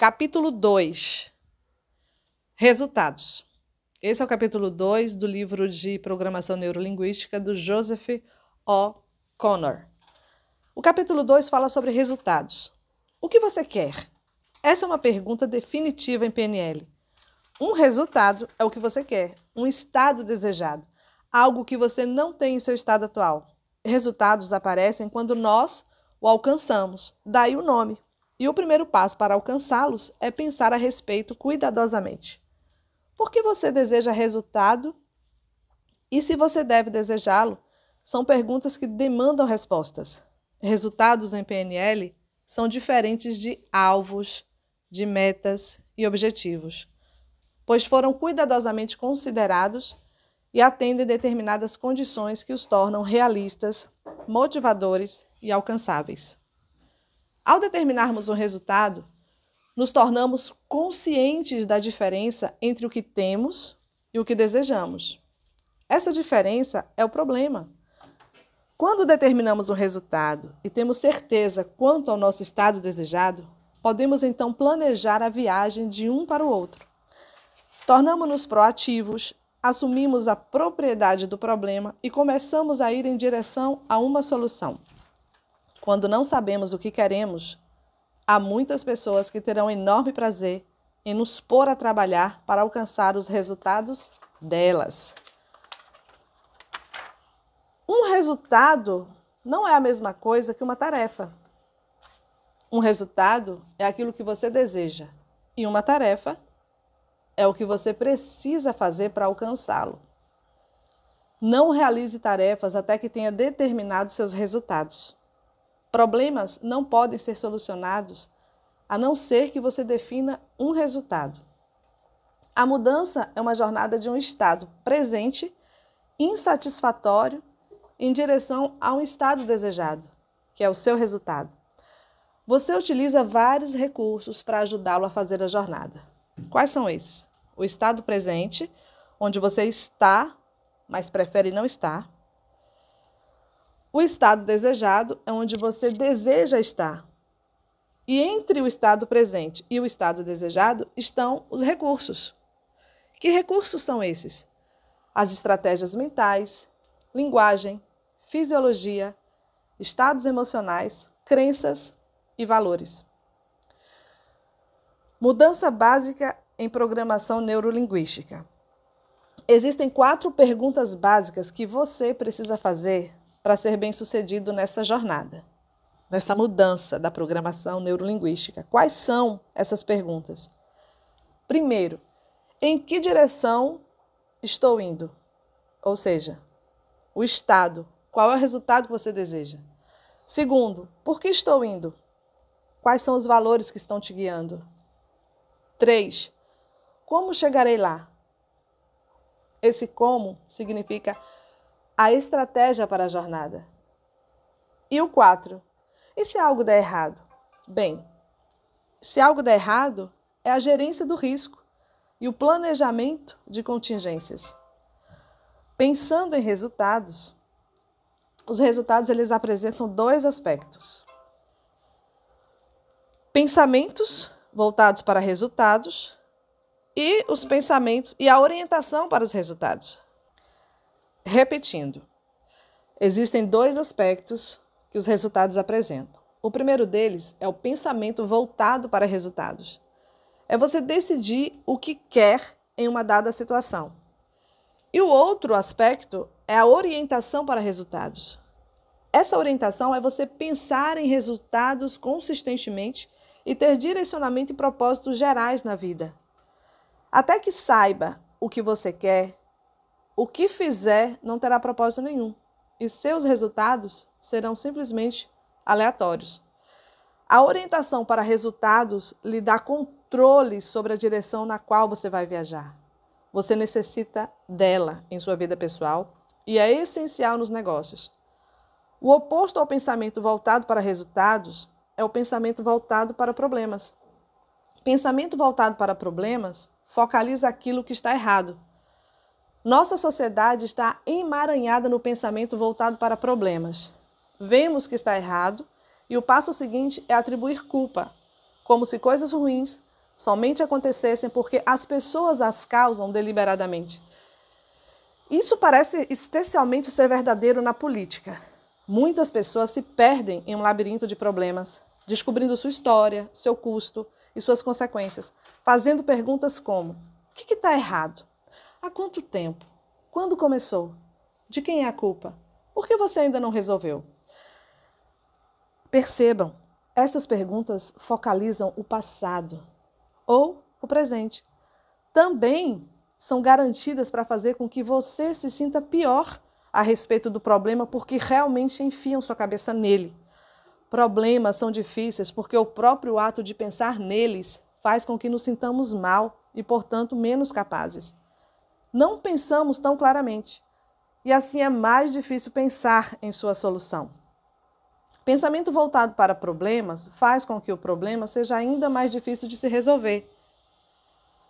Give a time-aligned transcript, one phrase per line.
[0.00, 1.30] Capítulo 2
[2.54, 3.44] Resultados.
[4.00, 8.08] Esse é o capítulo 2 do livro de Programação Neurolinguística do Joseph
[8.66, 8.94] O.
[9.36, 9.84] Connor.
[10.74, 12.72] O capítulo 2 fala sobre resultados.
[13.20, 14.08] O que você quer?
[14.62, 16.88] Essa é uma pergunta definitiva em PNL.
[17.60, 20.88] Um resultado é o que você quer, um estado desejado,
[21.30, 23.46] algo que você não tem em seu estado atual.
[23.84, 25.84] Resultados aparecem quando nós
[26.18, 27.98] o alcançamos, daí o nome.
[28.40, 32.42] E o primeiro passo para alcançá-los é pensar a respeito cuidadosamente.
[33.14, 34.96] Por que você deseja resultado?
[36.10, 37.58] E se você deve desejá-lo?
[38.02, 40.26] São perguntas que demandam respostas.
[40.58, 42.16] Resultados em PNL
[42.46, 44.46] são diferentes de alvos,
[44.90, 46.88] de metas e objetivos,
[47.66, 49.94] pois foram cuidadosamente considerados
[50.52, 53.86] e atendem determinadas condições que os tornam realistas,
[54.26, 56.40] motivadores e alcançáveis.
[57.44, 59.04] Ao determinarmos um resultado,
[59.76, 63.78] nos tornamos conscientes da diferença entre o que temos
[64.12, 65.20] e o que desejamos.
[65.88, 67.68] Essa diferença é o problema.
[68.76, 73.46] Quando determinamos um resultado e temos certeza quanto ao nosso estado desejado,
[73.82, 76.86] podemos então planejar a viagem de um para o outro.
[77.86, 84.22] Tornamos-nos proativos, assumimos a propriedade do problema e começamos a ir em direção a uma
[84.22, 84.78] solução.
[85.80, 87.58] Quando não sabemos o que queremos,
[88.26, 90.66] há muitas pessoas que terão enorme prazer
[91.04, 95.14] em nos pôr a trabalhar para alcançar os resultados delas.
[97.88, 99.08] Um resultado
[99.44, 101.32] não é a mesma coisa que uma tarefa.
[102.70, 105.08] Um resultado é aquilo que você deseja,
[105.56, 106.38] e uma tarefa
[107.36, 110.00] é o que você precisa fazer para alcançá-lo.
[111.40, 115.18] Não realize tarefas até que tenha determinado seus resultados.
[115.90, 118.30] Problemas não podem ser solucionados
[118.88, 121.40] a não ser que você defina um resultado.
[122.54, 125.54] A mudança é uma jornada de um estado presente,
[126.18, 127.42] insatisfatório,
[127.98, 130.08] em direção a um estado desejado,
[130.54, 131.56] que é o seu resultado.
[132.46, 136.00] Você utiliza vários recursos para ajudá-lo a fazer a jornada.
[136.50, 137.28] Quais são esses?
[137.56, 138.70] O estado presente,
[139.20, 140.36] onde você está,
[140.88, 142.10] mas prefere não estar.
[143.92, 147.04] O estado desejado é onde você deseja estar.
[148.06, 152.34] E entre o estado presente e o estado desejado estão os recursos.
[153.14, 154.46] Que recursos são esses?
[155.14, 156.68] As estratégias mentais,
[157.14, 157.82] linguagem,
[158.26, 159.14] fisiologia,
[159.78, 161.94] estados emocionais, crenças
[162.38, 163.04] e valores.
[165.20, 168.46] Mudança básica em programação neurolinguística.
[169.48, 175.44] Existem quatro perguntas básicas que você precisa fazer para ser bem-sucedido nessa jornada,
[176.10, 178.66] nessa mudança da programação neurolinguística.
[178.70, 180.50] Quais são essas perguntas?
[181.48, 182.00] Primeiro,
[182.60, 183.80] em que direção
[184.42, 185.10] estou indo?
[185.82, 186.38] Ou seja,
[187.14, 189.58] o estado, qual é o resultado que você deseja?
[190.26, 191.94] Segundo, por que estou indo?
[192.82, 194.66] Quais são os valores que estão te guiando?
[195.78, 196.32] Três,
[197.06, 198.10] como chegarei lá?
[199.62, 201.16] Esse como significa
[202.02, 203.68] a estratégia para a jornada.
[204.90, 205.62] E o 4.
[206.16, 207.20] E se algo der errado?
[207.68, 208.02] Bem,
[209.02, 210.10] se algo der errado,
[210.42, 211.62] é a gerência do risco
[212.18, 214.56] e o planejamento de contingências.
[215.76, 217.36] Pensando em resultados,
[218.48, 221.04] os resultados eles apresentam dois aspectos.
[223.30, 226.18] Pensamentos voltados para resultados
[226.96, 230.08] e os pensamentos e a orientação para os resultados.
[231.24, 232.02] Repetindo,
[233.00, 234.60] existem dois aspectos
[234.90, 236.20] que os resultados apresentam.
[236.42, 239.80] O primeiro deles é o pensamento voltado para resultados.
[240.48, 243.92] É você decidir o que quer em uma dada situação.
[244.92, 248.40] E o outro aspecto é a orientação para resultados.
[249.12, 253.08] Essa orientação é você pensar em resultados consistentemente
[253.44, 256.14] e ter direcionamento e propósitos gerais na vida.
[257.10, 259.34] Até que saiba o que você quer,
[260.20, 262.34] o que fizer não terá propósito nenhum
[262.78, 265.30] e seus resultados serão simplesmente
[265.64, 266.42] aleatórios.
[267.26, 272.76] A orientação para resultados lhe dá controle sobre a direção na qual você vai viajar.
[273.32, 276.12] Você necessita dela em sua vida pessoal
[276.46, 278.12] e é essencial nos negócios.
[279.00, 281.66] O oposto ao pensamento voltado para resultados
[281.96, 283.96] é o pensamento voltado para problemas.
[284.84, 288.60] Pensamento voltado para problemas focaliza aquilo que está errado
[289.64, 293.92] nossa sociedade está emaranhada no pensamento voltado para problemas.
[294.38, 295.66] Vemos que está errado
[296.08, 298.10] e o passo seguinte é atribuir culpa,
[298.64, 299.78] como se coisas ruins
[300.16, 304.00] somente acontecessem porque as pessoas as causam deliberadamente.
[305.30, 308.40] Isso parece especialmente ser verdadeiro na política.
[308.88, 314.40] Muitas pessoas se perdem em um labirinto de problemas, descobrindo sua história, seu custo e
[314.40, 315.32] suas consequências,
[315.62, 316.96] fazendo perguntas como: o
[317.34, 318.29] que está errado?
[318.82, 319.66] Há quanto tempo?
[320.10, 320.94] Quando começou?
[321.46, 322.34] De quem é a culpa?
[322.72, 324.02] Por que você ainda não resolveu?
[325.90, 326.54] Percebam,
[326.96, 329.62] essas perguntas focalizam o passado
[330.26, 331.44] ou o presente.
[332.10, 332.88] Também
[333.18, 336.40] são garantidas para fazer com que você se sinta pior
[336.72, 340.16] a respeito do problema porque realmente enfiam sua cabeça nele.
[340.88, 345.92] Problemas são difíceis porque o próprio ato de pensar neles faz com que nos sintamos
[345.92, 348.18] mal e, portanto, menos capazes.
[348.92, 350.62] Não pensamos tão claramente
[351.24, 354.10] e assim é mais difícil pensar em sua solução.
[355.24, 359.68] Pensamento voltado para problemas faz com que o problema seja ainda mais difícil de se
[359.68, 360.28] resolver.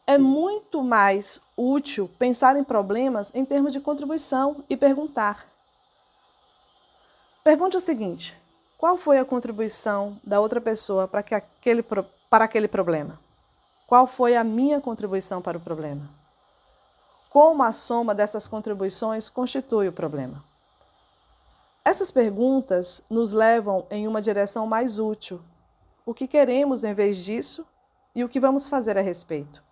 [0.07, 5.47] É muito mais útil pensar em problemas em termos de contribuição e perguntar.
[7.45, 8.37] Pergunte o seguinte:
[8.77, 11.83] qual foi a contribuição da outra pessoa para, que aquele,
[12.29, 13.19] para aquele problema?
[13.87, 16.20] Qual foi a minha contribuição para o problema?
[17.31, 20.43] Como a soma dessas contribuições constitui o problema?
[21.85, 25.41] Essas perguntas nos levam em uma direção mais útil.
[26.05, 27.65] O que queremos em vez disso
[28.17, 29.63] e o que vamos fazer a respeito?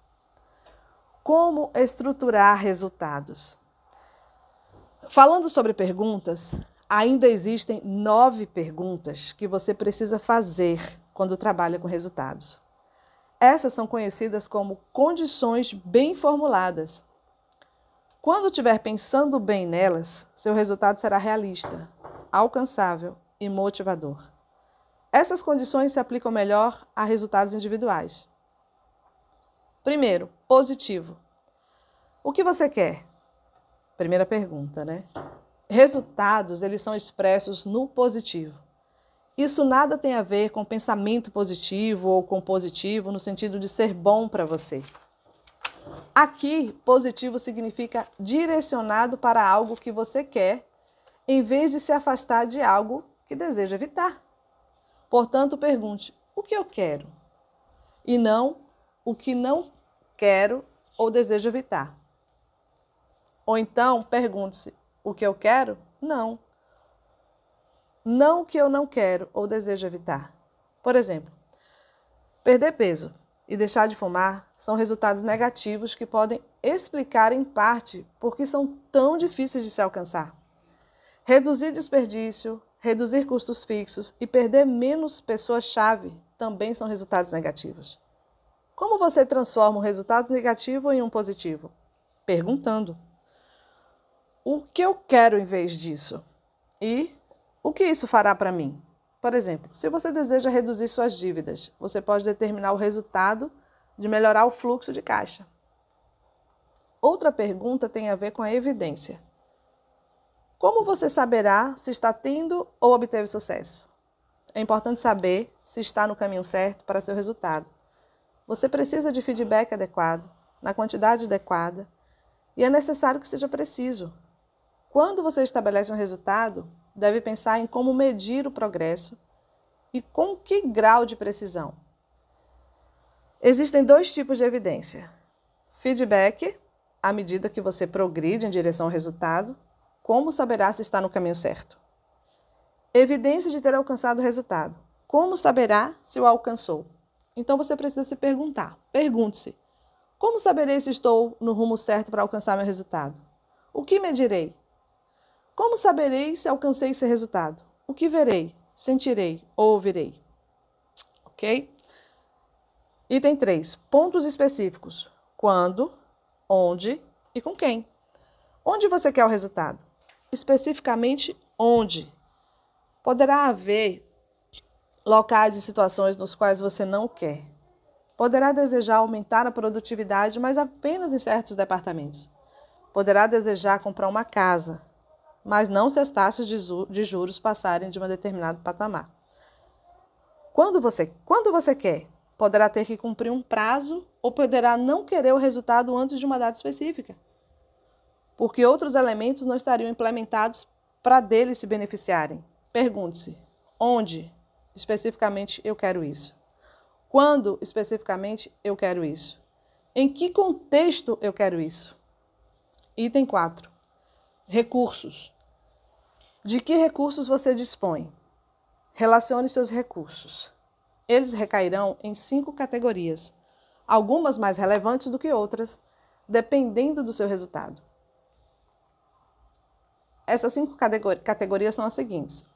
[1.25, 3.59] Como estruturar resultados?
[5.09, 6.55] Falando sobre perguntas,
[6.89, 10.81] ainda existem nove perguntas que você precisa fazer
[11.13, 12.61] quando trabalha com resultados.
[13.41, 17.05] Essas são conhecidas como condições bem formuladas.
[18.29, 21.89] Quando estiver pensando bem nelas, seu resultado será realista,
[22.31, 24.23] alcançável e motivador.
[25.11, 28.29] Essas condições se aplicam melhor a resultados individuais.
[29.83, 31.17] Primeiro, positivo.
[32.23, 33.03] O que você quer?
[33.97, 35.03] Primeira pergunta, né?
[35.71, 38.63] Resultados, eles são expressos no positivo.
[39.39, 43.95] Isso nada tem a ver com pensamento positivo ou com positivo no sentido de ser
[43.95, 44.85] bom para você.
[46.21, 50.67] Aqui, positivo significa direcionado para algo que você quer,
[51.29, 54.21] em vez de se afastar de algo que deseja evitar.
[55.09, 57.07] Portanto, pergunte: o que eu quero?
[58.05, 58.57] E não
[59.05, 59.71] o que não
[60.17, 60.65] quero
[60.99, 61.97] ou desejo evitar.
[63.47, 64.75] Ou então, pergunte-se:
[65.05, 65.79] o que eu quero?
[66.03, 66.37] Não.
[68.05, 70.35] Não o que eu não quero ou desejo evitar.
[70.83, 71.33] Por exemplo,
[72.43, 73.15] perder peso
[73.49, 78.79] e deixar de fumar são resultados negativos que podem explicar em parte por que são
[78.93, 80.37] tão difíceis de se alcançar.
[81.25, 87.99] Reduzir desperdício, reduzir custos fixos e perder menos pessoas-chave também são resultados negativos.
[88.77, 91.73] Como você transforma um resultado negativo em um positivo?
[92.25, 92.97] Perguntando.
[94.45, 96.23] O que eu quero em vez disso?
[96.81, 97.15] E
[97.63, 98.81] o que isso fará para mim?
[99.21, 103.51] Por exemplo, se você deseja reduzir suas dívidas, você pode determinar o resultado
[103.99, 105.47] de melhorar o fluxo de caixa.
[107.01, 109.21] Outra pergunta tem a ver com a evidência.
[110.59, 113.89] Como você saberá se está tendo ou obteve sucesso?
[114.55, 117.71] É importante saber se está no caminho certo para seu resultado.
[118.47, 120.29] Você precisa de feedback adequado,
[120.63, 121.87] na quantidade adequada,
[122.57, 124.13] e é necessário que seja preciso.
[124.91, 129.17] Quando você estabelece um resultado, deve pensar em como medir o progresso
[129.93, 131.73] e com que grau de precisão.
[133.41, 135.11] Existem dois tipos de evidência:
[135.73, 136.59] feedback,
[137.03, 139.57] à medida que você progride em direção ao resultado,
[140.03, 141.79] como saberá se está no caminho certo?
[142.93, 144.75] Evidência de ter alcançado o resultado.
[145.07, 146.87] Como saberá se o alcançou?
[147.37, 148.77] Então você precisa se perguntar.
[148.93, 149.55] Pergunte-se:
[150.19, 153.21] como saberei se estou no rumo certo para alcançar meu resultado?
[153.73, 154.53] O que medirei?
[155.59, 157.65] Como saberei se alcancei esse resultado?
[157.85, 160.15] O que verei, sentirei ou ouvirei?
[161.25, 161.69] Ok?
[163.11, 163.75] Item 3.
[163.91, 165.11] Pontos específicos.
[165.37, 165.93] Quando,
[166.49, 167.03] onde
[167.35, 167.85] e com quem.
[168.65, 169.81] Onde você quer o resultado?
[170.31, 172.09] Especificamente onde.
[173.03, 174.09] Poderá haver
[175.05, 177.43] locais e situações nos quais você não quer.
[178.17, 182.31] Poderá desejar aumentar a produtividade, mas apenas em certos departamentos.
[182.93, 184.88] Poderá desejar comprar uma casa,
[185.45, 189.11] mas não se as taxas de juros passarem de um determinado patamar.
[190.53, 195.33] Quando você, quando você quer, poderá ter que cumprir um prazo ou poderá não querer
[195.33, 197.17] o resultado antes de uma data específica,
[198.37, 200.67] porque outros elementos não estariam implementados
[201.03, 202.45] para dele se beneficiarem.
[202.73, 203.37] Pergunte-se:
[203.81, 204.33] onde,
[204.79, 206.33] Especificamente, eu quero isso.
[207.09, 209.43] Quando especificamente eu quero isso?
[209.93, 211.99] Em que contexto eu quero isso?
[212.97, 213.69] Item 4.
[214.51, 215.31] Recursos.
[216.43, 218.11] De que recursos você dispõe?
[218.95, 220.55] Relacione seus recursos.
[221.07, 223.35] Eles recairão em cinco categorias,
[223.87, 225.79] algumas mais relevantes do que outras,
[226.27, 227.83] dependendo do seu resultado.
[230.27, 230.79] Essas cinco
[231.23, 232.49] categorias são as seguintes: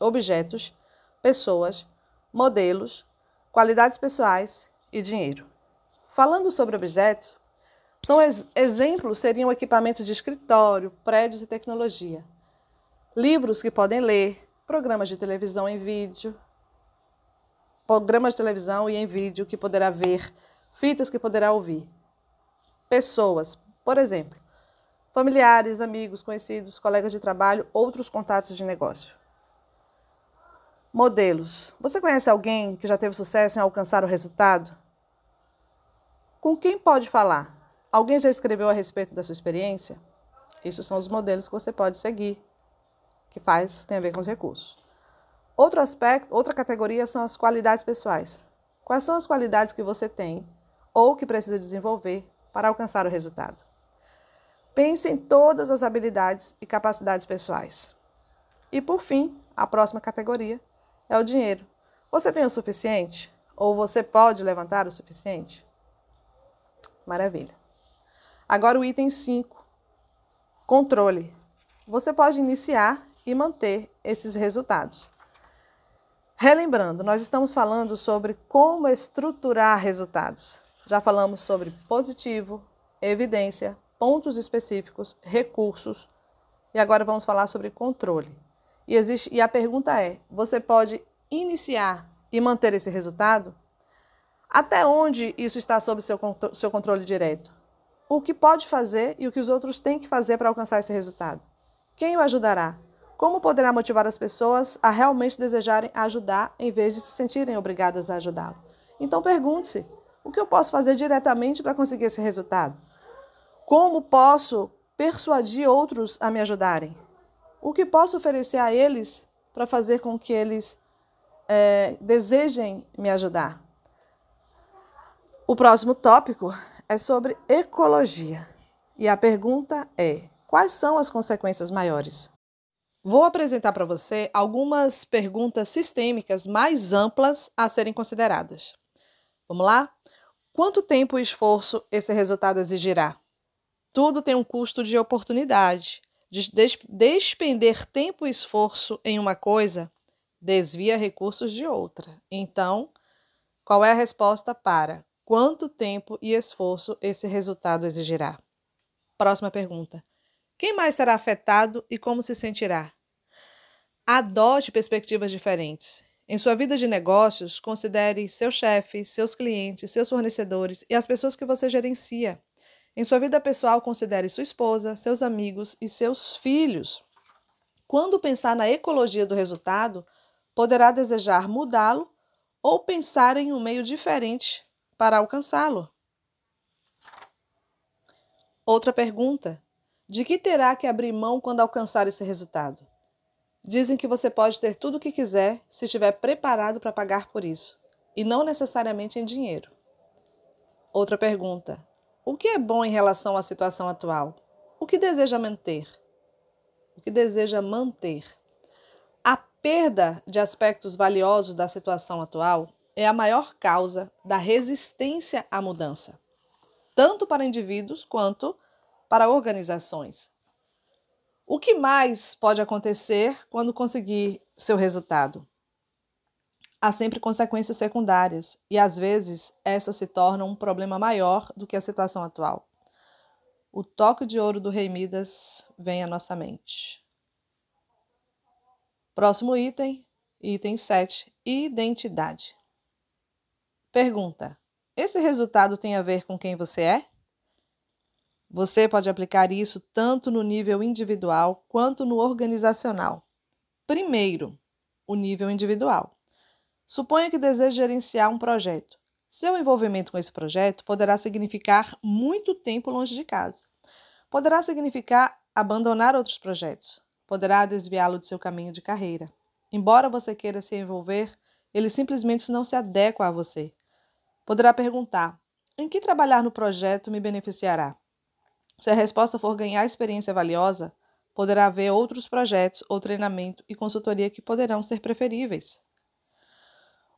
[0.00, 0.76] objetos,
[1.22, 1.86] pessoas,
[2.32, 3.06] modelos,
[3.52, 5.46] qualidades pessoais e dinheiro.
[6.08, 7.38] Falando sobre objetos,
[8.04, 12.24] são ex exemplos seriam equipamentos de escritório, prédios e tecnologia.
[13.16, 16.34] Livros que podem ler, programas de televisão em vídeo,
[17.86, 20.32] programas de televisão e em vídeo que poderá ver,
[20.72, 21.88] fitas que poderá ouvir.
[22.88, 24.38] Pessoas, por exemplo,
[25.12, 29.16] familiares, amigos, conhecidos, colegas de trabalho, outros contatos de negócio.
[30.92, 31.74] Modelos.
[31.80, 34.74] Você conhece alguém que já teve sucesso em alcançar o resultado?
[36.40, 37.57] Com quem pode falar?
[37.98, 39.96] Alguém já escreveu a respeito da sua experiência?
[40.64, 42.40] Esses são os modelos que você pode seguir,
[43.28, 44.78] que faz tem a ver com os recursos.
[45.56, 48.40] Outro aspecto, outra categoria são as qualidades pessoais.
[48.84, 50.48] Quais são as qualidades que você tem
[50.94, 53.56] ou que precisa desenvolver para alcançar o resultado?
[54.76, 57.96] Pense em todas as habilidades e capacidades pessoais.
[58.70, 60.60] E por fim, a próxima categoria
[61.08, 61.66] é o dinheiro.
[62.12, 63.28] Você tem o suficiente?
[63.56, 65.66] Ou você pode levantar o suficiente?
[67.04, 67.57] Maravilha.
[68.48, 69.62] Agora o item 5.
[70.66, 71.30] Controle.
[71.86, 75.10] Você pode iniciar e manter esses resultados.
[76.34, 80.62] Relembrando, nós estamos falando sobre como estruturar resultados.
[80.86, 82.62] Já falamos sobre positivo,
[83.02, 86.08] evidência, pontos específicos, recursos
[86.72, 88.34] e agora vamos falar sobre controle.
[88.86, 93.54] E, existe, e a pergunta é: você pode iniciar e manter esse resultado?
[94.48, 96.18] Até onde isso está sob seu,
[96.54, 97.57] seu controle direto?
[98.08, 100.92] O que pode fazer e o que os outros têm que fazer para alcançar esse
[100.92, 101.42] resultado?
[101.94, 102.78] Quem o ajudará?
[103.18, 108.08] Como poderá motivar as pessoas a realmente desejarem ajudar em vez de se sentirem obrigadas
[108.08, 108.56] a ajudá-lo?
[108.98, 109.84] Então pergunte-se:
[110.24, 112.76] o que eu posso fazer diretamente para conseguir esse resultado?
[113.66, 116.96] Como posso persuadir outros a me ajudarem?
[117.60, 120.78] O que posso oferecer a eles para fazer com que eles
[121.46, 123.60] é, desejem me ajudar?
[125.46, 126.54] O próximo tópico
[126.88, 128.48] é sobre ecologia.
[128.96, 132.30] E a pergunta é: quais são as consequências maiores?
[133.04, 138.74] Vou apresentar para você algumas perguntas sistêmicas mais amplas a serem consideradas.
[139.48, 139.92] Vamos lá?
[140.52, 143.16] Quanto tempo e esforço esse resultado exigirá?
[143.92, 146.02] Tudo tem um custo de oportunidade.
[146.30, 146.52] De
[146.88, 149.90] despender tempo e esforço em uma coisa
[150.40, 152.20] desvia recursos de outra.
[152.30, 152.90] Então,
[153.64, 158.42] qual é a resposta para quanto tempo e esforço esse resultado exigirá?
[159.18, 160.02] Próxima pergunta.
[160.56, 162.90] Quem mais será afetado e como se sentirá?
[164.06, 166.02] Adote perspectivas diferentes.
[166.26, 171.36] Em sua vida de negócios, considere seu chefe, seus clientes, seus fornecedores e as pessoas
[171.36, 172.42] que você gerencia.
[172.96, 177.04] Em sua vida pessoal, considere sua esposa, seus amigos e seus filhos.
[177.86, 180.06] Quando pensar na ecologia do resultado,
[180.54, 182.10] poderá desejar mudá-lo
[182.62, 184.66] ou pensar em um meio diferente
[184.98, 185.88] para alcançá-lo.
[188.66, 189.62] Outra pergunta:
[190.08, 192.84] de que terá que abrir mão quando alcançar esse resultado?
[193.64, 197.44] Dizem que você pode ter tudo o que quiser se estiver preparado para pagar por
[197.44, 197.78] isso,
[198.16, 199.70] e não necessariamente em dinheiro.
[200.92, 201.82] Outra pergunta:
[202.24, 204.34] o que é bom em relação à situação atual?
[204.80, 205.86] O que deseja manter?
[206.96, 208.24] O que deseja manter?
[209.24, 215.62] A perda de aspectos valiosos da situação atual é a maior causa da resistência à
[215.62, 216.18] mudança,
[216.96, 218.58] tanto para indivíduos quanto
[219.08, 220.32] para organizações.
[221.46, 225.46] O que mais pode acontecer quando conseguir seu resultado?
[226.80, 231.76] Há sempre consequências secundárias e, às vezes, essas se tornam um problema maior do que
[231.76, 232.68] a situação atual.
[233.70, 237.00] O toque de ouro do Rei Midas vem à nossa mente.
[239.14, 240.04] Próximo item,
[240.40, 242.57] item 7, identidade.
[243.90, 244.56] Pergunta:
[244.96, 247.06] esse resultado tem a ver com quem você é?
[248.50, 253.26] Você pode aplicar isso tanto no nível individual quanto no organizacional.
[253.86, 254.58] Primeiro,
[255.06, 256.16] o nível individual.
[256.84, 258.98] Suponha que deseje gerenciar um projeto.
[259.28, 263.66] Seu envolvimento com esse projeto poderá significar muito tempo longe de casa.
[264.30, 267.02] Poderá significar abandonar outros projetos.
[267.26, 269.30] Poderá desviá-lo de seu caminho de carreira.
[269.70, 271.30] Embora você queira se envolver,
[271.74, 273.74] ele simplesmente não se adequa a você.
[274.48, 275.38] Poderá perguntar:
[275.76, 277.94] em que trabalhar no projeto me beneficiará?
[278.80, 280.90] Se a resposta for ganhar experiência valiosa,
[281.34, 285.78] poderá haver outros projetos ou treinamento e consultoria que poderão ser preferíveis.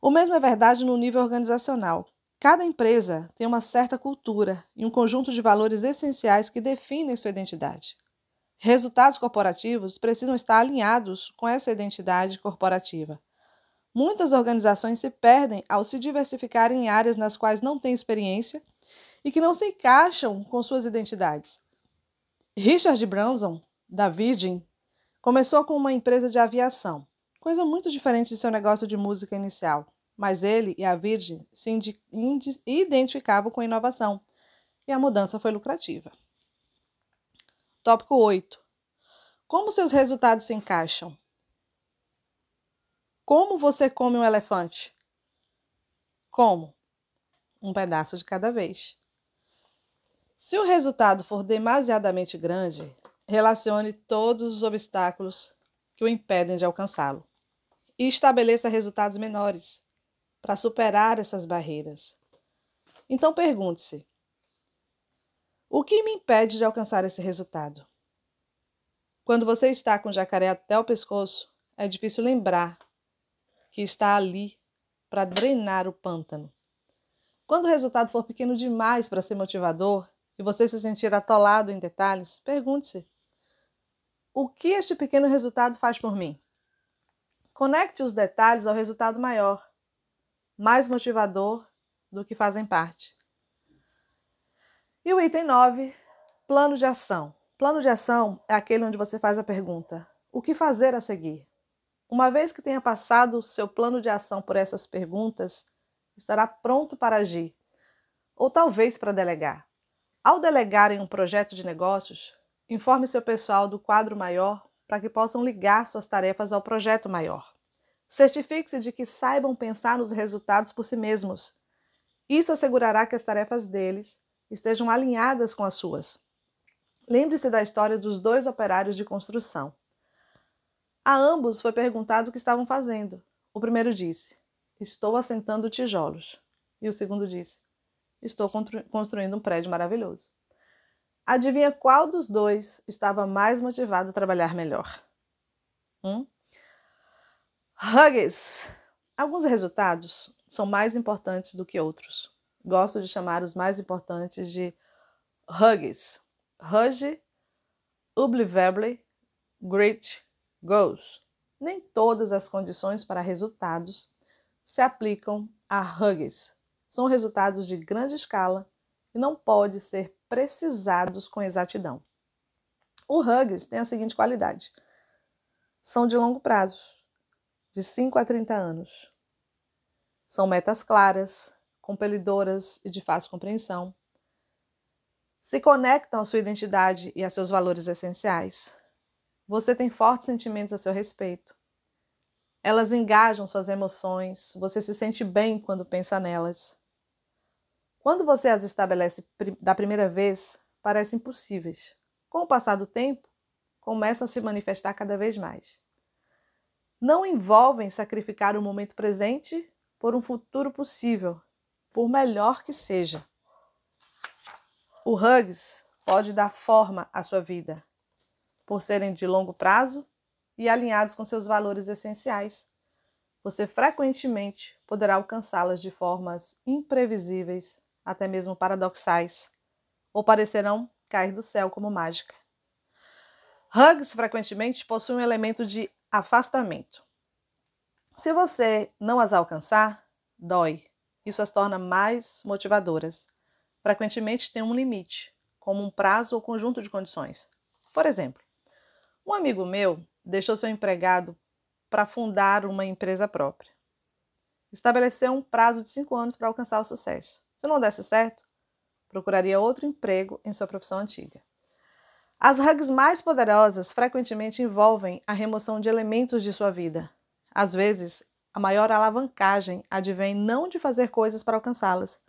[0.01, 2.05] O mesmo é verdade no nível organizacional.
[2.37, 7.29] Cada empresa tem uma certa cultura e um conjunto de valores essenciais que definem sua
[7.29, 7.95] identidade.
[8.57, 13.21] Resultados corporativos precisam estar alinhados com essa identidade corporativa.
[13.93, 18.61] Muitas organizações se perdem ao se diversificar em áreas nas quais não têm experiência
[19.23, 21.61] e que não se encaixam com suas identidades.
[22.57, 24.65] Richard Branson da Virgin,
[25.21, 27.05] começou com uma empresa de aviação,
[27.41, 29.85] coisa muito diferente de seu negócio de música inicial.
[30.15, 31.71] Mas ele e a Virgin se
[32.65, 34.21] identificavam com inovação
[34.87, 36.11] e a mudança foi lucrativa.
[37.83, 38.59] Tópico 8.
[39.47, 41.17] Como seus resultados se encaixam?
[43.33, 44.93] Como você come um elefante?
[46.29, 46.75] Como?
[47.61, 48.97] Um pedaço de cada vez.
[50.37, 52.93] Se o resultado for demasiadamente grande,
[53.25, 55.55] Relacione todos os obstáculos
[55.95, 57.25] que o impedem de alcançá-lo
[57.97, 59.81] e estabeleça resultados menores
[60.41, 62.17] para superar essas barreiras.
[63.09, 64.05] Então pergunte-se:
[65.69, 67.87] o que me impede de alcançar esse resultado?
[69.23, 72.77] Quando você está com o jacaré até o pescoço, é difícil lembrar
[73.71, 74.59] que está ali
[75.09, 76.51] para drenar o pântano.
[77.47, 81.79] Quando o resultado for pequeno demais para ser motivador e você se sentir atolado em
[81.79, 83.05] detalhes, pergunte-se:
[84.33, 86.39] o que este pequeno resultado faz por mim?
[87.53, 89.69] Conecte os detalhes ao resultado maior,
[90.57, 91.67] mais motivador
[92.09, 93.15] do que fazem parte.
[95.03, 95.93] E o item 9,
[96.47, 97.35] plano de ação.
[97.57, 101.50] Plano de ação é aquele onde você faz a pergunta: o que fazer a seguir?
[102.11, 105.65] Uma vez que tenha passado seu plano de ação por essas perguntas,
[106.15, 107.55] estará pronto para agir,
[108.35, 109.65] ou talvez para delegar.
[110.23, 112.35] Ao delegar em um projeto de negócios,
[112.71, 117.53] Informe seu pessoal do quadro maior para que possam ligar suas tarefas ao projeto maior.
[118.09, 121.53] Certifique-se de que saibam pensar nos resultados por si mesmos.
[122.29, 126.17] Isso assegurará que as tarefas deles estejam alinhadas com as suas.
[127.09, 129.75] Lembre-se da história dos dois operários de construção.
[131.03, 133.23] A ambos foi perguntado o que estavam fazendo.
[133.53, 134.37] O primeiro disse:
[134.79, 136.39] Estou assentando tijolos.
[136.81, 137.59] E o segundo disse:
[138.21, 138.49] Estou
[138.89, 140.29] construindo um prédio maravilhoso.
[141.25, 145.03] Adivinha qual dos dois estava mais motivado a trabalhar melhor?
[146.03, 146.27] Hum?
[147.81, 148.69] Huggies.
[149.17, 152.31] Alguns resultados são mais importantes do que outros.
[152.63, 154.73] Gosto de chamar os mais importantes de
[155.49, 156.21] Huggies.
[156.61, 157.19] Huggy,
[158.15, 159.03] Ublivable,
[159.59, 160.23] Great
[160.63, 161.21] Goals.
[161.59, 164.11] Nem todas as condições para resultados
[164.63, 166.53] se aplicam a Huggies.
[166.87, 168.69] São resultados de grande escala
[169.13, 172.01] e não pode ser precisados com exatidão.
[173.07, 174.71] O Huggins tem a seguinte qualidade:
[175.81, 177.03] são de longo prazo,
[177.71, 179.11] de 5 a 30 anos.
[180.27, 183.93] São metas claras, compelidoras e de fácil compreensão.
[185.41, 188.71] Se conectam à sua identidade e a seus valores essenciais.
[189.51, 191.53] Você tem fortes sentimentos a seu respeito.
[192.63, 196.77] Elas engajam suas emoções, você se sente bem quando pensa nelas.
[197.99, 199.27] Quando você as estabelece
[199.59, 201.97] da primeira vez, parecem impossíveis.
[202.29, 203.27] Com o passar do tempo,
[203.81, 205.81] começam a se manifestar cada vez mais.
[207.01, 211.41] Não envolvem sacrificar o momento presente por um futuro possível,
[211.91, 213.21] por melhor que seja.
[215.03, 217.83] O Hugs pode dar forma à sua vida,
[218.71, 220.07] por serem de longo prazo
[220.57, 222.71] e alinhados com seus valores essenciais.
[223.43, 229.51] Você frequentemente poderá alcançá-las de formas imprevisíveis até mesmo paradoxais,
[230.13, 232.33] ou parecerão cair do céu como mágica.
[233.75, 237.03] Hugs frequentemente possuem um elemento de afastamento.
[238.15, 240.07] Se você não as alcançar,
[240.39, 240.85] dói.
[241.25, 243.27] Isso as torna mais motivadoras.
[243.83, 247.49] Frequentemente tem um limite, como um prazo ou conjunto de condições.
[247.93, 248.41] Por exemplo,
[249.25, 251.35] um amigo meu deixou seu empregado
[251.89, 253.71] para fundar uma empresa própria.
[254.71, 257.43] Estabeleceu um prazo de cinco anos para alcançar o sucesso.
[257.57, 258.41] Se não desse certo,
[259.09, 261.41] procuraria outro emprego em sua profissão antiga.
[262.39, 267.09] As hugs mais poderosas frequentemente envolvem a remoção de elementos de sua vida.
[267.53, 272.19] Às vezes, a maior alavancagem advém não de fazer coisas para alcançá-las,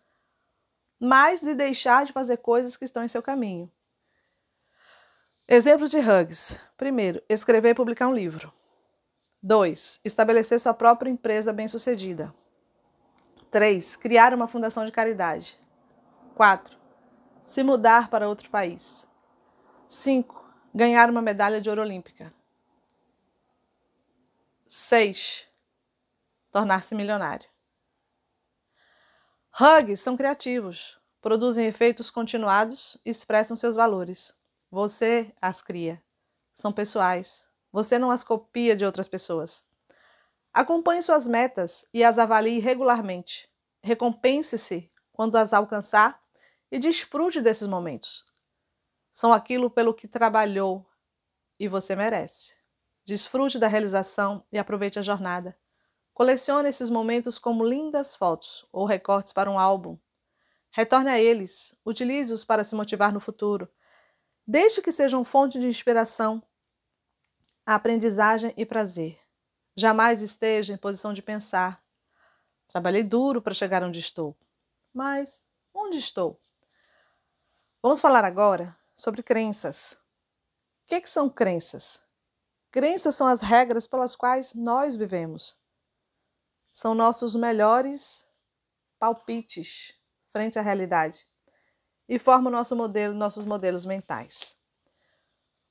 [1.01, 3.71] mas de deixar de fazer coisas que estão em seu caminho.
[5.55, 8.51] Exemplos de hugs: primeiro, escrever e publicar um livro.
[9.43, 10.01] 2.
[10.03, 12.33] Estabelecer sua própria empresa bem-sucedida.
[13.51, 13.97] 3.
[13.97, 15.61] Criar uma fundação de caridade.
[16.35, 16.75] 4.
[17.45, 19.07] Se mudar para outro país.
[19.87, 20.43] 5.
[20.75, 22.33] Ganhar uma medalha de ouro olímpica.
[24.67, 25.47] 6.
[26.51, 27.47] Tornar-se milionário.
[29.61, 34.35] Hugs são criativos, produzem efeitos continuados e expressam seus valores.
[34.73, 36.03] Você as cria.
[36.55, 37.47] São pessoais.
[37.71, 39.63] Você não as copia de outras pessoas.
[40.51, 43.51] Acompanhe suas metas e as avalie regularmente.
[43.83, 46.19] Recompense-se quando as alcançar
[46.71, 48.25] e desfrute desses momentos.
[49.11, 50.89] São aquilo pelo que trabalhou
[51.61, 52.57] e você merece.
[53.05, 55.55] Desfrute da realização e aproveite a jornada.
[56.15, 59.99] Colecione esses momentos como lindas fotos ou recortes para um álbum.
[60.71, 63.69] Retorne a eles, utilize-os para se motivar no futuro.
[64.47, 66.43] Deixe que sejam fonte de inspiração,
[67.65, 69.17] aprendizagem e prazer.
[69.77, 71.83] Jamais esteja em posição de pensar.
[72.69, 74.37] Trabalhei duro para chegar onde estou.
[74.93, 76.41] Mas onde estou?
[77.81, 79.93] Vamos falar agora sobre crenças.
[80.83, 82.03] O que, que são crenças?
[82.73, 85.57] Crenças são as regras pelas quais nós vivemos.
[86.75, 88.27] São nossos melhores
[88.99, 89.95] palpites
[90.33, 91.27] frente à realidade
[92.13, 94.55] e formam nosso modelo, nossos modelos mentais.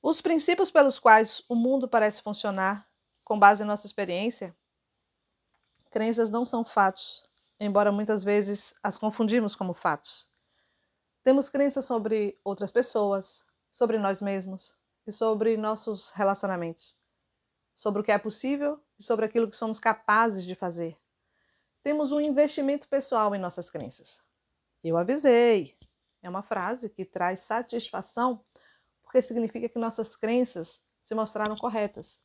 [0.02, 2.84] Os princípios pelos quais o mundo parece funcionar,
[3.22, 4.52] com base em nossa experiência,
[5.88, 7.22] crenças não são fatos,
[7.60, 10.28] embora muitas vezes as confundimos como fatos.
[11.22, 14.76] Temos crenças sobre outras pessoas, sobre nós mesmos
[15.06, 16.96] e sobre nossos relacionamentos,
[17.72, 20.98] sobre o que é possível e sobre aquilo que somos capazes de fazer.
[21.84, 24.20] Temos um investimento pessoal em nossas crenças.
[24.82, 25.72] Eu avisei.
[26.22, 28.44] É uma frase que traz satisfação
[29.02, 32.24] porque significa que nossas crenças se mostraram corretas.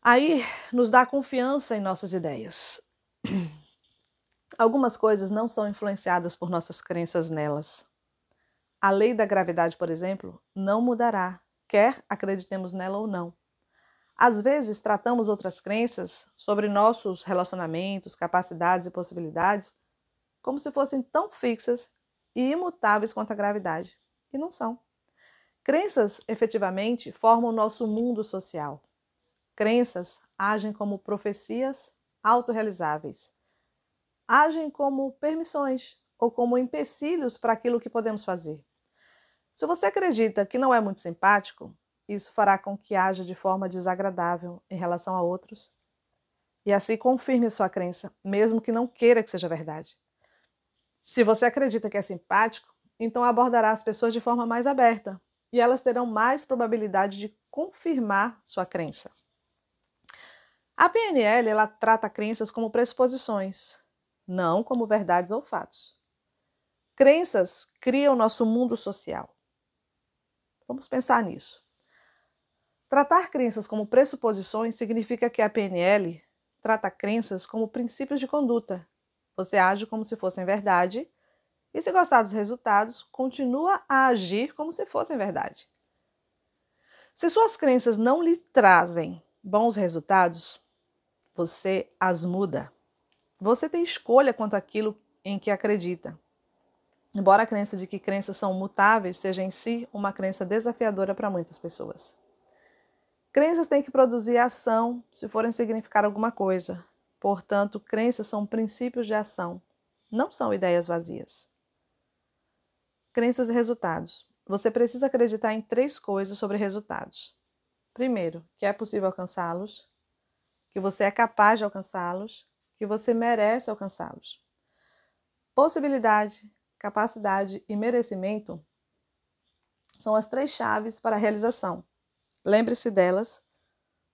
[0.00, 2.80] Aí nos dá confiança em nossas ideias.
[4.58, 7.84] Algumas coisas não são influenciadas por nossas crenças nelas.
[8.80, 13.34] A lei da gravidade, por exemplo, não mudará, quer acreditemos nela ou não.
[14.16, 19.74] Às vezes, tratamos outras crenças sobre nossos relacionamentos, capacidades e possibilidades
[20.42, 21.92] como se fossem tão fixas
[22.34, 23.98] e imutáveis quanto a gravidade.
[24.32, 24.78] E não são.
[25.62, 28.82] Crenças, efetivamente, formam o nosso mundo social.
[29.54, 33.32] Crenças agem como profecias autorrealizáveis
[34.32, 38.64] agem como permissões ou como empecilhos para aquilo que podemos fazer.
[39.56, 41.76] Se você acredita que não é muito simpático,
[42.06, 45.74] isso fará com que haja de forma desagradável em relação a outros
[46.64, 49.98] e assim confirme sua crença, mesmo que não queira que seja verdade.
[51.02, 55.20] Se você acredita que é simpático, então abordará as pessoas de forma mais aberta
[55.52, 59.10] e elas terão mais probabilidade de confirmar sua crença.
[60.76, 63.76] A PNL ela trata crenças como pressuposições,
[64.26, 65.98] não como verdades ou fatos.
[66.94, 69.34] Crenças criam nosso mundo social.
[70.68, 71.64] Vamos pensar nisso.
[72.88, 76.22] Tratar crenças como pressuposições significa que a PNL
[76.60, 78.86] trata crenças como princípios de conduta.
[79.44, 81.08] Você age como se fossem verdade
[81.72, 85.66] e, se gostar dos resultados, continua a agir como se fossem verdade.
[87.16, 90.60] Se suas crenças não lhe trazem bons resultados,
[91.34, 92.70] você as muda.
[93.40, 96.18] Você tem escolha quanto àquilo em que acredita.
[97.14, 101.30] Embora a crença de que crenças são mutáveis seja em si uma crença desafiadora para
[101.30, 102.14] muitas pessoas.
[103.32, 106.84] Crenças têm que produzir ação se forem significar alguma coisa.
[107.20, 109.62] Portanto, crenças são princípios de ação,
[110.10, 111.50] não são ideias vazias.
[113.12, 114.26] Crenças e resultados.
[114.46, 117.36] Você precisa acreditar em três coisas sobre resultados.
[117.92, 119.88] Primeiro, que é possível alcançá-los,
[120.70, 124.42] que você é capaz de alcançá-los que você merece alcançá-los.
[125.54, 128.64] Possibilidade, capacidade e merecimento
[129.98, 131.84] são as três chaves para a realização.
[132.42, 133.44] Lembre-se delas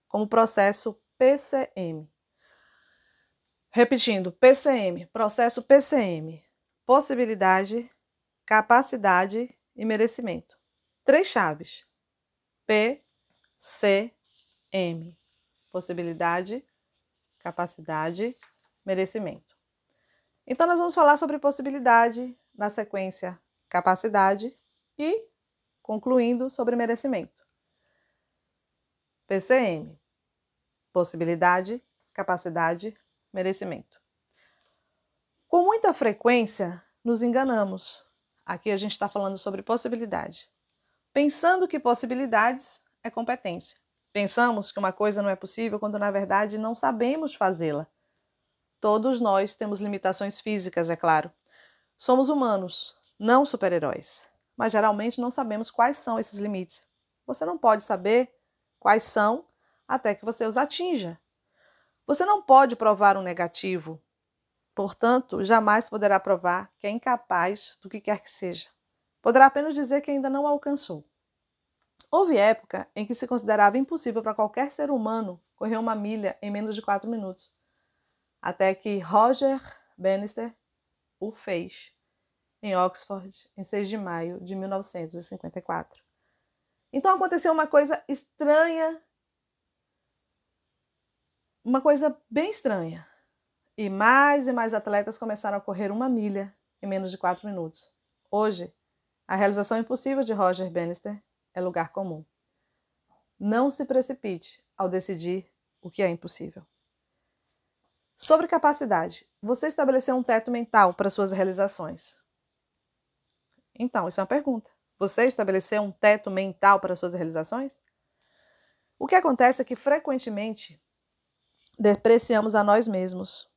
[0.08, 2.10] como processo PCM.
[3.76, 6.42] Repetindo, PCM, processo PCM,
[6.86, 7.90] possibilidade,
[8.46, 10.58] capacidade e merecimento.
[11.04, 11.86] Três chaves.
[12.66, 13.04] P,
[13.54, 14.10] C,
[14.72, 15.14] M.
[15.70, 16.66] Possibilidade,
[17.38, 18.34] capacidade
[18.82, 19.54] merecimento.
[20.46, 24.56] Então, nós vamos falar sobre possibilidade, na sequência, capacidade
[24.98, 25.28] e,
[25.82, 27.46] concluindo, sobre merecimento.
[29.26, 30.00] PCM:
[30.94, 31.84] possibilidade,
[32.14, 32.96] capacidade,
[33.37, 34.01] merecimento.
[35.46, 38.03] Com muita frequência, nos enganamos.
[38.44, 40.49] Aqui a gente está falando sobre possibilidade.
[41.12, 43.79] Pensando que possibilidades é competência.
[44.12, 47.87] Pensamos que uma coisa não é possível quando, na verdade, não sabemos fazê-la
[48.81, 51.33] Todos nós temos limitações físicas, é claro.
[51.99, 56.85] Somos humanos, não super-heróis, mas geralmente não sabemos quais são esses limites.
[57.27, 58.33] Você não pode saber
[58.79, 59.44] quais são
[59.88, 61.18] até que você os atinja.
[62.06, 64.00] Você não pode provar um negativo,
[64.74, 68.68] portanto, jamais poderá provar que é incapaz do que quer que seja.
[69.20, 71.04] Poderá apenas dizer que ainda não alcançou.
[72.10, 76.50] Houve época em que se considerava impossível para qualquer ser humano correr uma milha em
[76.50, 77.52] menos de quatro minutos,
[78.40, 79.60] até que Roger
[79.98, 80.54] Bannister
[81.18, 81.92] o fez
[82.62, 86.02] em Oxford em 6 de maio de 1954.
[86.92, 89.02] Então aconteceu uma coisa estranha,
[91.66, 93.05] uma coisa bem estranha.
[93.76, 97.90] E mais e mais atletas começaram a correr uma milha em menos de quatro minutos.
[98.31, 98.72] Hoje,
[99.26, 101.20] a realização impossível de Roger Bannister
[101.52, 102.24] é lugar comum.
[103.37, 105.52] Não se precipite ao decidir
[105.83, 106.64] o que é impossível.
[108.16, 112.16] Sobre capacidade, você estabeleceu um teto mental para suas realizações.
[113.74, 114.70] Então, isso é uma pergunta.
[115.00, 117.83] Você estabeleceu um teto mental para suas realizações?
[118.96, 120.81] O que acontece é que frequentemente
[121.78, 123.48] depreciamos a nós mesmos.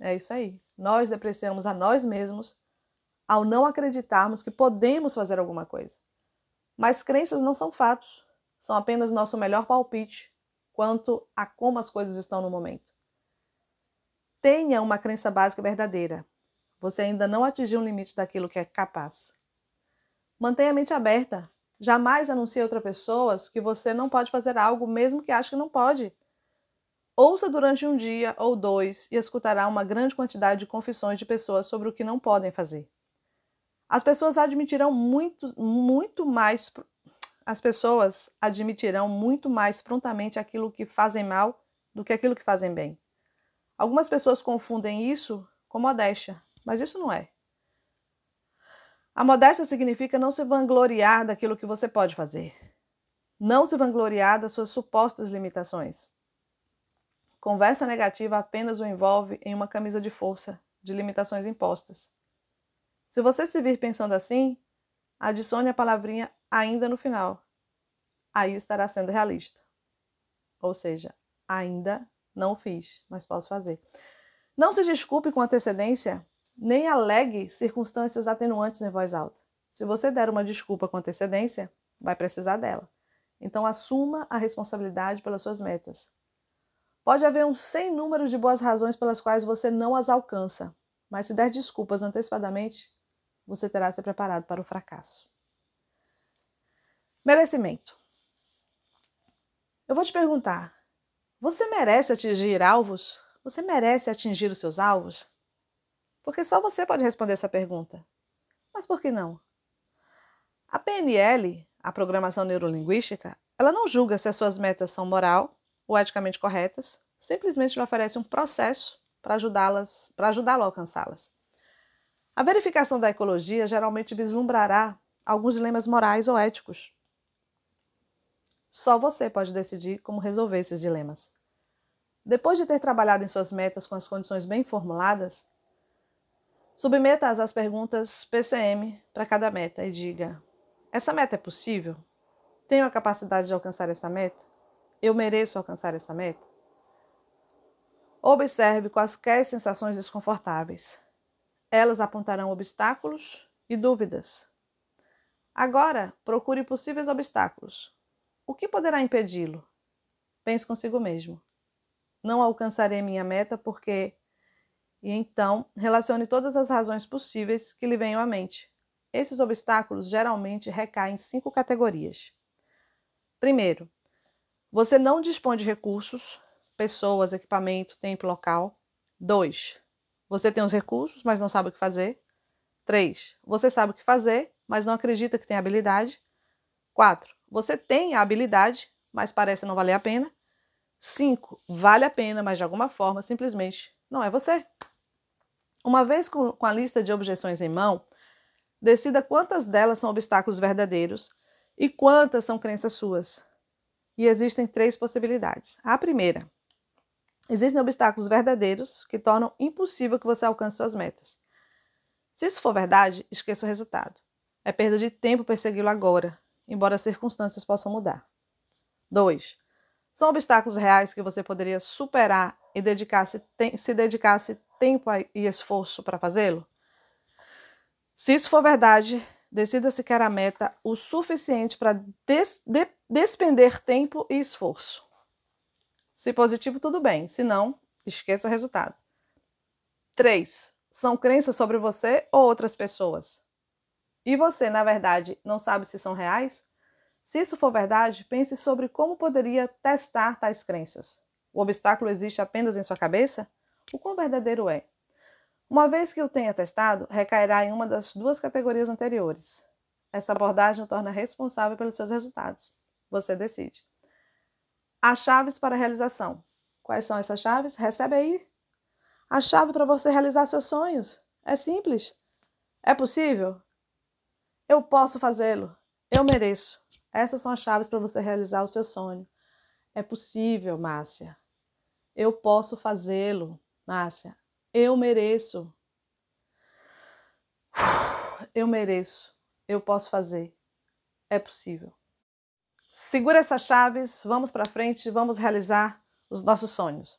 [0.00, 0.60] É isso aí.
[0.76, 2.56] Nós depreciamos a nós mesmos
[3.28, 5.98] ao não acreditarmos que podemos fazer alguma coisa.
[6.76, 8.26] Mas crenças não são fatos,
[8.58, 10.32] são apenas nosso melhor palpite
[10.72, 12.92] quanto a como as coisas estão no momento.
[14.40, 16.26] Tenha uma crença básica verdadeira.
[16.80, 19.36] Você ainda não atingiu o limite daquilo que é capaz.
[20.38, 21.48] Mantenha a mente aberta.
[21.78, 25.56] Jamais anuncie a outras pessoas que você não pode fazer algo, mesmo que ache que
[25.56, 26.12] não pode.
[27.14, 31.66] Ouça durante um dia ou dois e escutará uma grande quantidade de confissões de pessoas
[31.66, 32.88] sobre o que não podem fazer.
[33.88, 36.72] As pessoas admitirão muito, muito mais
[37.44, 41.62] as pessoas admitirão muito mais prontamente aquilo que fazem mal
[41.94, 42.98] do que aquilo que fazem bem.
[43.76, 47.28] Algumas pessoas confundem isso com modéstia, mas isso não é.
[49.14, 52.54] A modéstia significa não se vangloriar daquilo que você pode fazer.
[53.38, 56.08] Não se vangloriar das suas supostas limitações.
[57.42, 62.08] Conversa negativa apenas o envolve em uma camisa de força de limitações impostas.
[63.08, 64.56] Se você se vir pensando assim,
[65.18, 67.44] adicione a palavrinha ainda no final.
[68.32, 69.60] Aí estará sendo realista.
[70.60, 71.12] Ou seja,
[71.48, 73.80] ainda não fiz, mas posso fazer.
[74.56, 76.24] Não se desculpe com antecedência
[76.56, 79.42] nem alegue circunstâncias atenuantes em voz alta.
[79.68, 82.88] Se você der uma desculpa com antecedência, vai precisar dela.
[83.40, 86.14] Então, assuma a responsabilidade pelas suas metas.
[87.04, 90.76] Pode haver um sem número de boas razões pelas quais você não as alcança,
[91.10, 92.94] mas se der desculpas antecipadamente,
[93.46, 95.28] você terá se preparado para o fracasso.
[97.24, 98.00] Merecimento.
[99.88, 100.74] Eu vou te perguntar:
[101.40, 103.20] você merece atingir alvos?
[103.42, 105.26] Você merece atingir os seus alvos?
[106.22, 108.06] Porque só você pode responder essa pergunta.
[108.72, 109.40] Mas por que não?
[110.68, 115.98] A PNL, a programação neurolinguística, ela não julga se as suas metas são moral ou
[115.98, 121.30] eticamente corretas, simplesmente lhe oferece um processo para ajudá-las, para ajudá-lo a alcançá-las.
[122.34, 126.94] A verificação da ecologia geralmente vislumbrará alguns dilemas morais ou éticos.
[128.70, 131.30] Só você pode decidir como resolver esses dilemas.
[132.24, 135.46] Depois de ter trabalhado em suas metas com as condições bem formuladas,
[136.82, 140.42] Submeta-as às perguntas PCM para cada meta e diga:
[140.90, 141.94] essa meta é possível?
[142.66, 144.44] Tenho a capacidade de alcançar essa meta?
[145.02, 146.46] Eu mereço alcançar essa meta?
[148.22, 151.04] Observe quaisquer sensações desconfortáveis.
[151.72, 154.48] Elas apontarão obstáculos e dúvidas.
[155.52, 157.92] Agora, procure possíveis obstáculos.
[158.46, 159.66] O que poderá impedi-lo?
[160.44, 161.42] Pense consigo mesmo.
[162.22, 164.16] Não alcançarei minha meta porque
[165.02, 168.72] e então relacione todas as razões possíveis que lhe venham à mente.
[169.12, 172.32] Esses obstáculos geralmente recaem em cinco categorias.
[173.40, 173.90] Primeiro,
[174.72, 176.40] você não dispõe de recursos,
[176.78, 178.78] pessoas, equipamento, tempo, local.
[179.20, 179.78] 2.
[180.30, 182.18] Você tem os recursos, mas não sabe o que fazer.
[182.86, 183.36] 3.
[183.44, 186.18] Você sabe o que fazer, mas não acredita que tem habilidade.
[186.94, 187.32] 4.
[187.50, 190.32] Você tem a habilidade, mas parece não valer a pena.
[190.98, 191.60] 5.
[191.68, 194.66] Vale a pena, mas de alguma forma simplesmente não é você.
[195.84, 198.04] Uma vez com, a lista de objeções em mão,
[198.80, 201.30] decida quantas delas são obstáculos verdadeiros
[201.76, 203.46] e quantas são crenças suas.
[204.16, 205.78] E existem três possibilidades.
[205.82, 206.46] A primeira,
[207.48, 211.40] existem obstáculos verdadeiros que tornam impossível que você alcance suas metas.
[212.34, 214.20] Se isso for verdade, esqueça o resultado.
[214.64, 218.26] É perda de tempo persegui-lo agora, embora as circunstâncias possam mudar.
[219.10, 219.58] 2.
[220.12, 223.42] São obstáculos reais que você poderia superar e dedicasse,
[223.76, 226.66] se dedicasse tempo e esforço para fazê-lo?
[228.14, 233.84] Se isso for verdade, decida se quer a meta o suficiente para des, de, despender
[233.84, 235.04] tempo e esforço.
[236.14, 237.28] Se positivo, tudo bem.
[237.28, 238.94] Se não, esqueça o resultado.
[240.14, 240.74] 3.
[240.90, 243.42] São crenças sobre você ou outras pessoas?
[244.24, 246.64] E você, na verdade, não sabe se são reais?
[247.22, 251.20] Se isso for verdade, pense sobre como poderia testar tais crenças.
[251.52, 253.48] O obstáculo existe apenas em sua cabeça?
[253.92, 254.86] O quão verdadeiro é?
[255.72, 259.64] Uma vez que o tenha testado, recairá em uma das duas categorias anteriores.
[260.12, 262.74] Essa abordagem o torna responsável pelos seus resultados.
[263.10, 263.82] Você decide.
[265.00, 266.44] As chaves para a realização.
[266.82, 267.74] Quais são essas chaves?
[267.74, 268.46] Recebe aí.
[269.30, 271.18] A chave para você realizar seus sonhos.
[271.42, 272.14] É simples.
[272.82, 273.58] É possível?
[274.68, 275.74] Eu posso fazê-lo.
[276.10, 276.82] Eu mereço.
[277.10, 279.26] Essas são as chaves para você realizar o seu sonho.
[279.94, 281.34] É possível, Márcia.
[282.14, 284.36] Eu posso fazê-lo, Márcia.
[284.74, 285.72] Eu mereço.
[288.54, 289.36] Eu mereço.
[289.68, 290.54] Eu posso fazer.
[291.28, 291.92] É possível.
[292.82, 297.18] Segura essas chaves, vamos para frente, vamos realizar os nossos sonhos.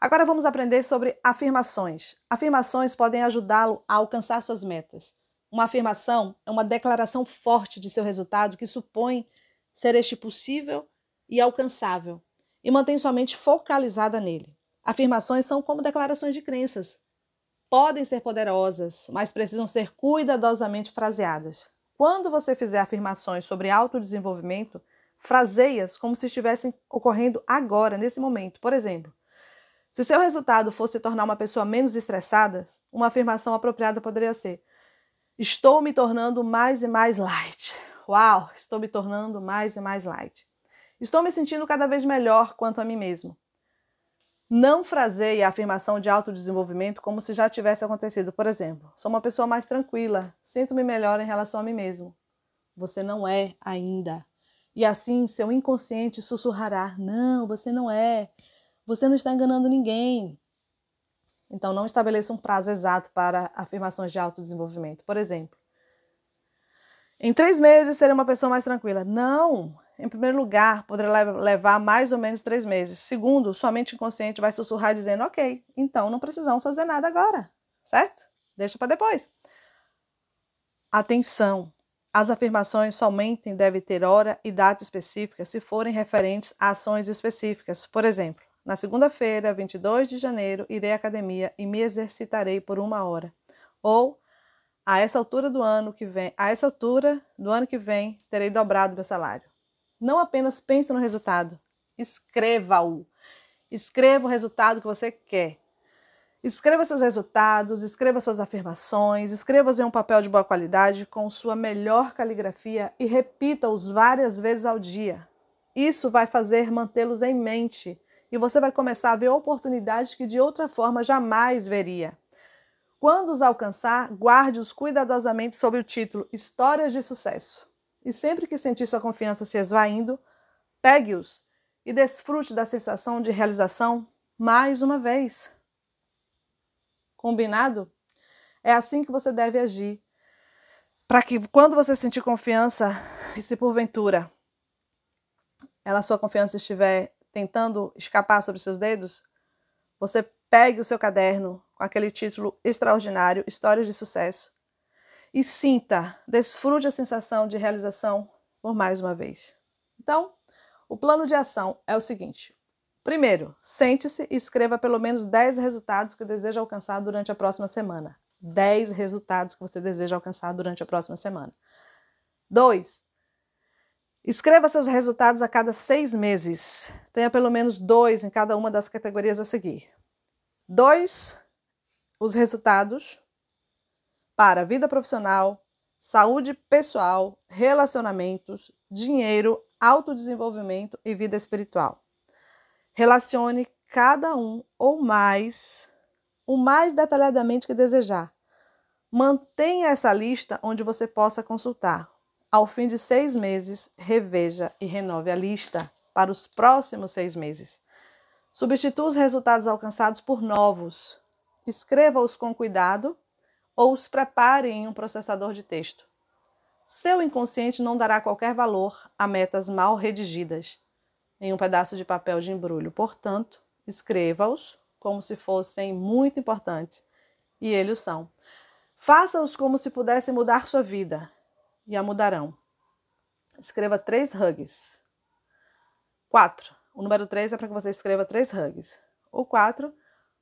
[0.00, 2.16] Agora vamos aprender sobre afirmações.
[2.28, 5.14] Afirmações podem ajudá-lo a alcançar suas metas.
[5.50, 9.26] Uma afirmação é uma declaração forte de seu resultado que supõe
[9.72, 10.88] ser este possível
[11.28, 12.22] e alcançável
[12.62, 14.56] e mantém sua mente focalizada nele.
[14.86, 16.96] Afirmações são como declarações de crenças.
[17.68, 21.68] Podem ser poderosas, mas precisam ser cuidadosamente fraseadas.
[21.98, 24.80] Quando você fizer afirmações sobre autodesenvolvimento,
[25.18, 28.60] fraseie-as como se estivessem ocorrendo agora, nesse momento.
[28.60, 29.12] Por exemplo,
[29.92, 34.62] se seu resultado fosse se tornar uma pessoa menos estressada, uma afirmação apropriada poderia ser:
[35.36, 37.74] Estou me tornando mais e mais light.
[38.08, 40.46] Uau, estou me tornando mais e mais light.
[41.00, 43.36] Estou me sentindo cada vez melhor quanto a mim mesmo.
[44.48, 48.32] Não fraseie a afirmação de autodesenvolvimento como se já tivesse acontecido.
[48.32, 52.16] Por exemplo, sou uma pessoa mais tranquila, sinto-me melhor em relação a mim mesmo.
[52.76, 54.24] Você não é ainda.
[54.74, 58.30] E assim seu inconsciente sussurrará: Não, você não é.
[58.86, 60.38] Você não está enganando ninguém.
[61.50, 65.04] Então, não estabeleça um prazo exato para afirmações de autodesenvolvimento.
[65.04, 65.56] Por exemplo,
[67.20, 69.04] em três meses serei uma pessoa mais tranquila.
[69.04, 69.74] Não!
[69.98, 72.98] Em primeiro lugar, poderá levar mais ou menos três meses.
[72.98, 77.50] Segundo, sua mente inconsciente vai sussurrar dizendo: Ok, então não precisamos fazer nada agora,
[77.82, 78.22] certo?
[78.56, 79.28] Deixa para depois.
[80.90, 81.72] Atenção!
[82.12, 87.86] As afirmações somente devem ter hora e data específica se forem referentes a ações específicas.
[87.86, 93.04] Por exemplo, na segunda-feira, 22 de janeiro, irei à academia e me exercitarei por uma
[93.04, 93.32] hora.
[93.82, 94.18] Ou
[94.86, 98.48] a essa altura do ano que vem, a essa altura do ano que vem, terei
[98.48, 99.48] dobrado meu salário.
[100.00, 101.58] Não apenas pense no resultado,
[101.96, 103.06] escreva-o.
[103.70, 105.58] Escreva o resultado que você quer.
[106.42, 111.56] Escreva seus resultados, escreva suas afirmações, escreva-os em um papel de boa qualidade com sua
[111.56, 115.26] melhor caligrafia e repita-os várias vezes ao dia.
[115.74, 120.38] Isso vai fazer mantê-los em mente e você vai começar a ver oportunidades que de
[120.38, 122.16] outra forma jamais veria.
[123.00, 127.68] Quando os alcançar, guarde-os cuidadosamente sob o título Histórias de Sucesso.
[128.06, 130.16] E sempre que sentir sua confiança se esvaindo,
[130.80, 131.42] pegue-os
[131.84, 135.50] e desfrute da sensação de realização mais uma vez.
[137.16, 137.92] Combinado?
[138.62, 140.00] É assim que você deve agir.
[141.08, 142.92] Para que quando você sentir confiança,
[143.36, 144.30] e se porventura
[145.84, 149.24] ela sua confiança estiver tentando escapar sobre seus dedos,
[149.98, 154.55] você pegue o seu caderno com aquele título extraordinário, Histórias de Sucesso,
[155.36, 158.26] e sinta, desfrute a sensação de realização
[158.62, 159.54] por mais uma vez.
[160.00, 160.32] Então,
[160.88, 162.58] o plano de ação é o seguinte:
[163.04, 168.18] primeiro, sente-se e escreva pelo menos 10 resultados que deseja alcançar durante a próxima semana.
[168.40, 171.54] 10 resultados que você deseja alcançar durante a próxima semana.
[172.48, 173.02] 2.
[174.24, 176.90] Escreva seus resultados a cada seis meses.
[177.12, 179.86] Tenha pelo menos dois em cada uma das categorias a seguir.
[180.66, 181.38] Dois,
[182.18, 183.20] os resultados
[184.36, 185.64] para vida profissional,
[185.98, 192.04] saúde pessoal, relacionamentos, dinheiro, autodesenvolvimento e vida espiritual.
[192.92, 195.90] Relacione cada um ou mais,
[196.46, 198.32] o mais detalhadamente que desejar.
[199.10, 202.08] Mantenha essa lista onde você possa consultar
[202.50, 207.82] ao fim de seis meses, reveja e renove a lista para os próximos seis meses.
[208.52, 211.20] Substitua os resultados alcançados por novos.
[211.66, 213.16] Escreva-os com cuidado
[213.76, 216.08] ou os prepare em um processador de texto.
[216.86, 220.80] Seu inconsciente não dará qualquer valor a metas mal redigidas
[221.40, 222.90] em um pedaço de papel de embrulho.
[222.90, 227.04] Portanto, escreva-os como se fossem muito importantes,
[227.60, 228.30] e eles são.
[228.98, 231.30] Faça-os como se pudessem mudar sua vida,
[231.86, 232.56] e a mudarão.
[233.58, 235.00] Escreva três hugs.
[236.28, 236.74] Quatro.
[236.94, 238.98] O número três é para que você escreva três hugs.
[239.30, 239.94] O quatro,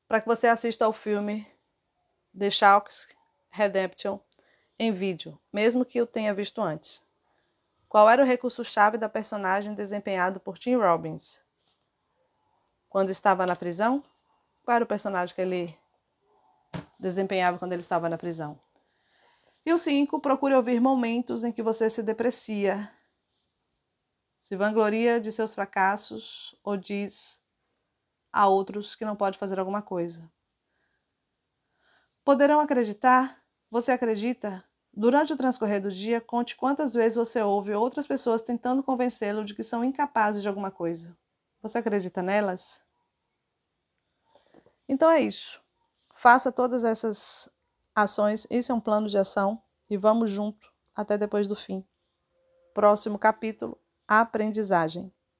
[0.06, 1.46] para que você assista ao filme
[2.38, 3.08] The Shawks
[3.56, 4.18] Redemption
[4.76, 7.06] em vídeo, mesmo que o tenha visto antes.
[7.88, 11.40] Qual era o recurso-chave da personagem desempenhado por Tim Robbins?
[12.88, 14.02] Quando estava na prisão?
[14.64, 15.78] Qual era o personagem que ele
[16.98, 18.58] desempenhava quando ele estava na prisão?
[19.64, 22.90] E o 5, procure ouvir momentos em que você se deprecia,
[24.36, 27.40] se vangloria de seus fracassos ou diz
[28.32, 30.28] a outros que não pode fazer alguma coisa.
[32.24, 33.43] Poderão acreditar?
[33.74, 34.62] Você acredita?
[34.96, 39.52] Durante o transcorrer do dia, conte quantas vezes você ouve outras pessoas tentando convencê-lo de
[39.52, 41.18] que são incapazes de alguma coisa.
[41.60, 42.80] Você acredita nelas?
[44.88, 45.60] Então é isso.
[46.14, 47.50] Faça todas essas
[47.92, 48.46] ações.
[48.48, 49.60] Isso é um plano de ação
[49.90, 51.84] e vamos junto até depois do fim.
[52.72, 55.12] Próximo capítulo: aprendizagem.